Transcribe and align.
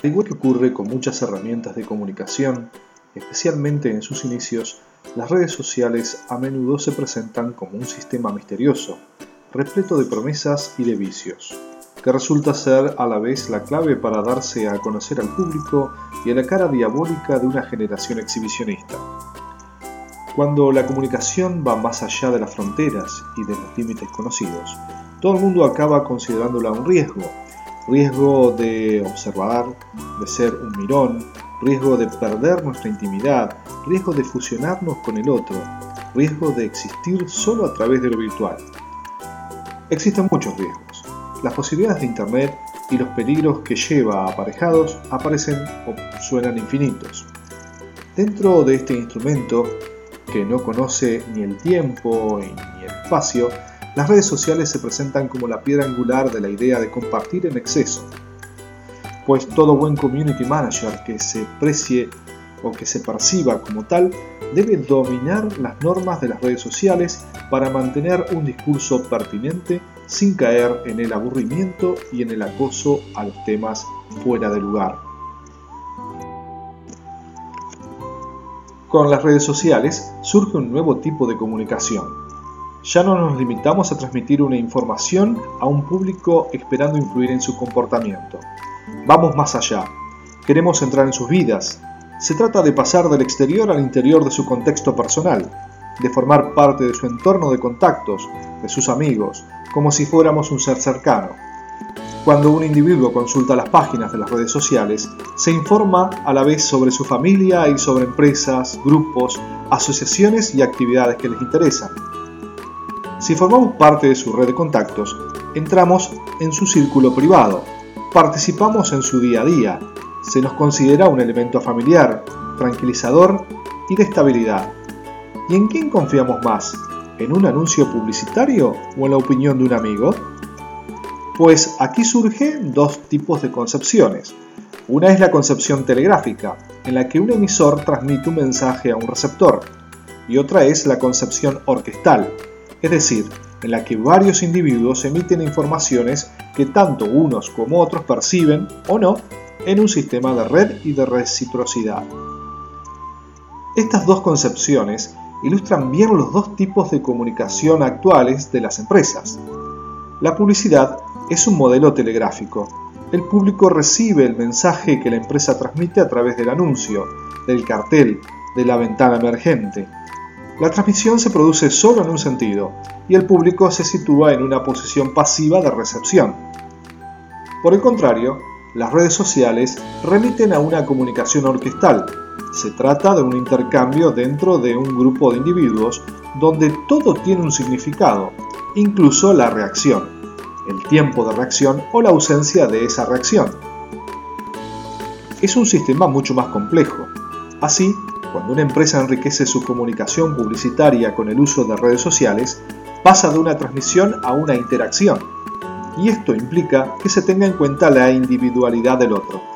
que 0.00 0.34
ocurre 0.34 0.72
con 0.72 0.88
muchas 0.88 1.20
herramientas 1.22 1.76
de 1.76 1.84
comunicación, 1.84 2.70
especialmente 3.14 3.90
en 3.90 4.02
sus 4.02 4.24
inicios, 4.24 4.80
las 5.16 5.30
redes 5.30 5.52
sociales 5.52 6.24
a 6.28 6.38
menudo 6.38 6.78
se 6.78 6.92
presentan 6.92 7.52
como 7.52 7.76
un 7.76 7.86
sistema 7.86 8.32
misterioso, 8.32 8.98
repleto 9.52 9.98
de 9.98 10.06
promesas 10.06 10.74
y 10.78 10.84
de 10.84 10.94
vicios, 10.94 11.58
que 12.02 12.12
resulta 12.12 12.54
ser 12.54 12.94
a 12.96 13.06
la 13.06 13.18
vez 13.18 13.50
la 13.50 13.62
clave 13.62 13.96
para 13.96 14.22
darse 14.22 14.68
a 14.68 14.78
conocer 14.78 15.20
al 15.20 15.28
público 15.34 15.92
y 16.24 16.30
a 16.30 16.34
la 16.34 16.46
cara 16.46 16.68
diabólica 16.68 17.38
de 17.38 17.46
una 17.46 17.62
generación 17.62 18.20
exhibicionista. 18.20 18.96
Cuando 20.36 20.70
la 20.72 20.86
comunicación 20.86 21.64
va 21.66 21.76
más 21.76 22.02
allá 22.02 22.30
de 22.30 22.38
las 22.40 22.54
fronteras 22.54 23.22
y 23.36 23.44
de 23.44 23.54
los 23.54 23.76
límites 23.76 24.08
conocidos, 24.10 24.78
todo 25.20 25.34
el 25.34 25.40
mundo 25.40 25.64
acaba 25.64 26.04
considerándola 26.04 26.70
un 26.70 26.86
riesgo. 26.86 27.30
Riesgo 27.88 28.52
de 28.52 29.02
observar, 29.06 29.66
de 30.20 30.26
ser 30.26 30.54
un 30.54 30.72
mirón, 30.78 31.24
riesgo 31.62 31.96
de 31.96 32.06
perder 32.06 32.64
nuestra 32.64 32.88
intimidad, 32.88 33.56
riesgo 33.86 34.12
de 34.12 34.24
fusionarnos 34.24 34.98
con 34.98 35.18
el 35.18 35.28
otro, 35.28 35.56
riesgo 36.14 36.50
de 36.50 36.66
existir 36.66 37.28
solo 37.28 37.66
a 37.66 37.74
través 37.74 38.02
de 38.02 38.10
lo 38.10 38.18
virtual. 38.18 38.56
Existen 39.90 40.28
muchos 40.30 40.56
riesgos. 40.56 41.04
Las 41.42 41.54
posibilidades 41.54 42.02
de 42.02 42.06
Internet 42.06 42.54
y 42.90 42.98
los 42.98 43.08
peligros 43.10 43.60
que 43.60 43.74
lleva 43.74 44.26
aparejados 44.26 44.98
aparecen 45.10 45.58
o 45.86 45.94
suenan 46.20 46.58
infinitos. 46.58 47.26
Dentro 48.16 48.62
de 48.62 48.76
este 48.76 48.94
instrumento, 48.94 49.66
que 50.32 50.44
no 50.44 50.62
conoce 50.62 51.22
ni 51.34 51.42
el 51.42 51.56
tiempo 51.56 52.38
ni 52.40 52.84
el 52.84 52.90
espacio, 52.90 53.48
las 53.96 54.08
redes 54.08 54.26
sociales 54.26 54.68
se 54.70 54.78
presentan 54.78 55.28
como 55.28 55.48
la 55.48 55.62
piedra 55.62 55.84
angular 55.84 56.30
de 56.30 56.40
la 56.40 56.48
idea 56.48 56.78
de 56.78 56.90
compartir 56.90 57.46
en 57.46 57.56
exceso. 57.56 58.08
Pues 59.26 59.48
todo 59.48 59.76
buen 59.76 59.96
community 59.96 60.44
manager 60.44 61.02
que 61.04 61.18
se 61.18 61.44
precie 61.58 62.08
o 62.62 62.72
que 62.72 62.86
se 62.86 63.00
perciba 63.00 63.60
como 63.60 63.84
tal 63.84 64.12
debe 64.54 64.76
dominar 64.76 65.58
las 65.58 65.80
normas 65.82 66.20
de 66.20 66.28
las 66.28 66.40
redes 66.40 66.60
sociales 66.60 67.24
para 67.50 67.70
mantener 67.70 68.26
un 68.32 68.44
discurso 68.44 69.02
pertinente 69.04 69.80
sin 70.06 70.34
caer 70.34 70.82
en 70.86 71.00
el 71.00 71.12
aburrimiento 71.12 71.94
y 72.12 72.22
en 72.22 72.30
el 72.30 72.42
acoso 72.42 73.00
a 73.14 73.24
los 73.24 73.44
temas 73.44 73.84
fuera 74.24 74.50
de 74.50 74.60
lugar. 74.60 74.98
Con 78.88 79.08
las 79.10 79.22
redes 79.22 79.44
sociales 79.44 80.12
surge 80.22 80.56
un 80.56 80.72
nuevo 80.72 80.96
tipo 80.96 81.26
de 81.28 81.36
comunicación. 81.36 82.29
Ya 82.82 83.02
no 83.02 83.14
nos 83.14 83.38
limitamos 83.38 83.92
a 83.92 83.98
transmitir 83.98 84.40
una 84.40 84.56
información 84.56 85.38
a 85.60 85.66
un 85.66 85.82
público 85.84 86.48
esperando 86.52 86.96
influir 86.96 87.30
en 87.30 87.42
su 87.42 87.54
comportamiento. 87.54 88.38
Vamos 89.06 89.36
más 89.36 89.54
allá. 89.54 89.84
Queremos 90.46 90.80
entrar 90.80 91.06
en 91.06 91.12
sus 91.12 91.28
vidas. 91.28 91.82
Se 92.18 92.34
trata 92.34 92.62
de 92.62 92.72
pasar 92.72 93.08
del 93.10 93.20
exterior 93.20 93.70
al 93.70 93.80
interior 93.80 94.24
de 94.24 94.30
su 94.30 94.46
contexto 94.46 94.96
personal, 94.96 95.50
de 96.00 96.08
formar 96.08 96.54
parte 96.54 96.84
de 96.84 96.94
su 96.94 97.06
entorno 97.06 97.50
de 97.50 97.58
contactos, 97.58 98.26
de 98.62 98.68
sus 98.68 98.88
amigos, 98.88 99.44
como 99.74 99.90
si 99.90 100.06
fuéramos 100.06 100.50
un 100.50 100.58
ser 100.58 100.80
cercano. 100.80 101.28
Cuando 102.24 102.50
un 102.50 102.64
individuo 102.64 103.12
consulta 103.12 103.56
las 103.56 103.68
páginas 103.68 104.10
de 104.10 104.18
las 104.18 104.30
redes 104.30 104.50
sociales, 104.50 105.08
se 105.36 105.50
informa 105.50 106.08
a 106.24 106.32
la 106.32 106.44
vez 106.44 106.64
sobre 106.64 106.90
su 106.90 107.04
familia 107.04 107.68
y 107.68 107.78
sobre 107.78 108.04
empresas, 108.04 108.80
grupos, 108.84 109.38
asociaciones 109.70 110.54
y 110.54 110.62
actividades 110.62 111.16
que 111.16 111.28
les 111.28 111.40
interesan. 111.42 112.09
Si 113.20 113.34
formamos 113.34 113.74
parte 113.74 114.08
de 114.08 114.14
su 114.14 114.32
red 114.32 114.46
de 114.46 114.54
contactos, 114.54 115.14
entramos 115.54 116.10
en 116.40 116.52
su 116.52 116.66
círculo 116.66 117.14
privado, 117.14 117.62
participamos 118.14 118.94
en 118.94 119.02
su 119.02 119.20
día 119.20 119.42
a 119.42 119.44
día, 119.44 119.78
se 120.22 120.40
nos 120.40 120.54
considera 120.54 121.06
un 121.06 121.20
elemento 121.20 121.60
familiar, 121.60 122.24
tranquilizador 122.56 123.44
y 123.90 123.96
de 123.96 124.04
estabilidad. 124.04 124.72
¿Y 125.50 125.54
en 125.54 125.68
quién 125.68 125.90
confiamos 125.90 126.42
más? 126.42 126.74
¿En 127.18 127.36
un 127.36 127.44
anuncio 127.44 127.92
publicitario 127.92 128.74
o 128.98 129.04
en 129.04 129.10
la 129.10 129.18
opinión 129.18 129.58
de 129.58 129.64
un 129.64 129.74
amigo? 129.74 130.14
Pues 131.36 131.76
aquí 131.78 132.04
surgen 132.04 132.72
dos 132.72 133.00
tipos 133.00 133.42
de 133.42 133.50
concepciones. 133.50 134.34
Una 134.88 135.08
es 135.08 135.20
la 135.20 135.30
concepción 135.30 135.84
telegráfica, 135.84 136.56
en 136.84 136.94
la 136.94 137.06
que 137.06 137.20
un 137.20 137.30
emisor 137.30 137.84
transmite 137.84 138.30
un 138.30 138.36
mensaje 138.36 138.90
a 138.90 138.96
un 138.96 139.06
receptor, 139.06 139.60
y 140.26 140.38
otra 140.38 140.64
es 140.64 140.86
la 140.86 140.98
concepción 140.98 141.60
orquestal, 141.66 142.32
es 142.82 142.90
decir, 142.90 143.26
en 143.62 143.70
la 143.70 143.84
que 143.84 143.96
varios 143.96 144.42
individuos 144.42 145.04
emiten 145.04 145.42
informaciones 145.42 146.30
que 146.54 146.66
tanto 146.66 147.04
unos 147.04 147.50
como 147.50 147.80
otros 147.80 148.04
perciben 148.04 148.68
o 148.88 148.98
no 148.98 149.16
en 149.66 149.80
un 149.80 149.88
sistema 149.88 150.34
de 150.34 150.48
red 150.48 150.84
y 150.84 150.92
de 150.92 151.04
reciprocidad. 151.04 152.02
Estas 153.76 154.06
dos 154.06 154.20
concepciones 154.22 155.14
ilustran 155.42 155.90
bien 155.90 156.16
los 156.16 156.32
dos 156.32 156.56
tipos 156.56 156.90
de 156.90 157.02
comunicación 157.02 157.82
actuales 157.82 158.50
de 158.52 158.60
las 158.60 158.78
empresas. 158.78 159.38
La 160.20 160.34
publicidad 160.36 160.98
es 161.30 161.46
un 161.46 161.56
modelo 161.56 161.94
telegráfico. 161.94 162.68
El 163.12 163.22
público 163.24 163.68
recibe 163.68 164.24
el 164.24 164.36
mensaje 164.36 165.00
que 165.00 165.10
la 165.10 165.16
empresa 165.16 165.58
transmite 165.58 166.00
a 166.00 166.08
través 166.08 166.36
del 166.36 166.48
anuncio, 166.48 167.04
del 167.46 167.64
cartel, 167.64 168.20
de 168.56 168.64
la 168.64 168.76
ventana 168.76 169.16
emergente. 169.16 169.88
La 170.60 170.70
transmisión 170.70 171.18
se 171.18 171.30
produce 171.30 171.70
solo 171.70 172.02
en 172.02 172.10
un 172.10 172.18
sentido 172.18 172.72
y 173.08 173.14
el 173.14 173.26
público 173.26 173.70
se 173.70 173.84
sitúa 173.84 174.32
en 174.32 174.42
una 174.42 174.62
posición 174.62 175.14
pasiva 175.14 175.60
de 175.60 175.70
recepción. 175.70 176.34
Por 177.62 177.74
el 177.74 177.80
contrario, 177.80 178.38
las 178.74 178.92
redes 178.92 179.14
sociales 179.14 179.82
remiten 180.04 180.52
a 180.52 180.58
una 180.58 180.84
comunicación 180.84 181.46
orquestal. 181.46 182.06
Se 182.52 182.70
trata 182.72 183.14
de 183.14 183.22
un 183.22 183.36
intercambio 183.36 184.10
dentro 184.10 184.58
de 184.58 184.76
un 184.76 184.96
grupo 184.98 185.32
de 185.32 185.38
individuos 185.38 186.02
donde 186.38 186.72
todo 186.88 187.14
tiene 187.14 187.42
un 187.42 187.50
significado, 187.50 188.30
incluso 188.76 189.32
la 189.32 189.50
reacción 189.50 190.20
el 190.70 190.82
tiempo 190.88 191.28
de 191.28 191.36
reacción 191.36 191.82
o 191.92 192.02
la 192.02 192.10
ausencia 192.10 192.66
de 192.66 192.84
esa 192.84 193.04
reacción. 193.06 193.50
Es 195.40 195.56
un 195.56 195.66
sistema 195.66 196.06
mucho 196.06 196.34
más 196.34 196.48
complejo. 196.48 197.06
Así, 197.60 197.94
cuando 198.32 198.52
una 198.52 198.62
empresa 198.62 199.00
enriquece 199.00 199.46
su 199.46 199.62
comunicación 199.62 200.36
publicitaria 200.36 201.14
con 201.14 201.28
el 201.28 201.40
uso 201.40 201.64
de 201.64 201.76
redes 201.76 202.00
sociales, 202.00 202.62
pasa 203.02 203.30
de 203.30 203.38
una 203.38 203.56
transmisión 203.56 204.16
a 204.22 204.32
una 204.32 204.54
interacción. 204.54 205.18
Y 205.98 206.08
esto 206.08 206.34
implica 206.34 206.94
que 207.02 207.08
se 207.08 207.22
tenga 207.22 207.46
en 207.46 207.54
cuenta 207.54 207.90
la 207.90 208.10
individualidad 208.10 208.98
del 208.98 209.12
otro. 209.12 209.49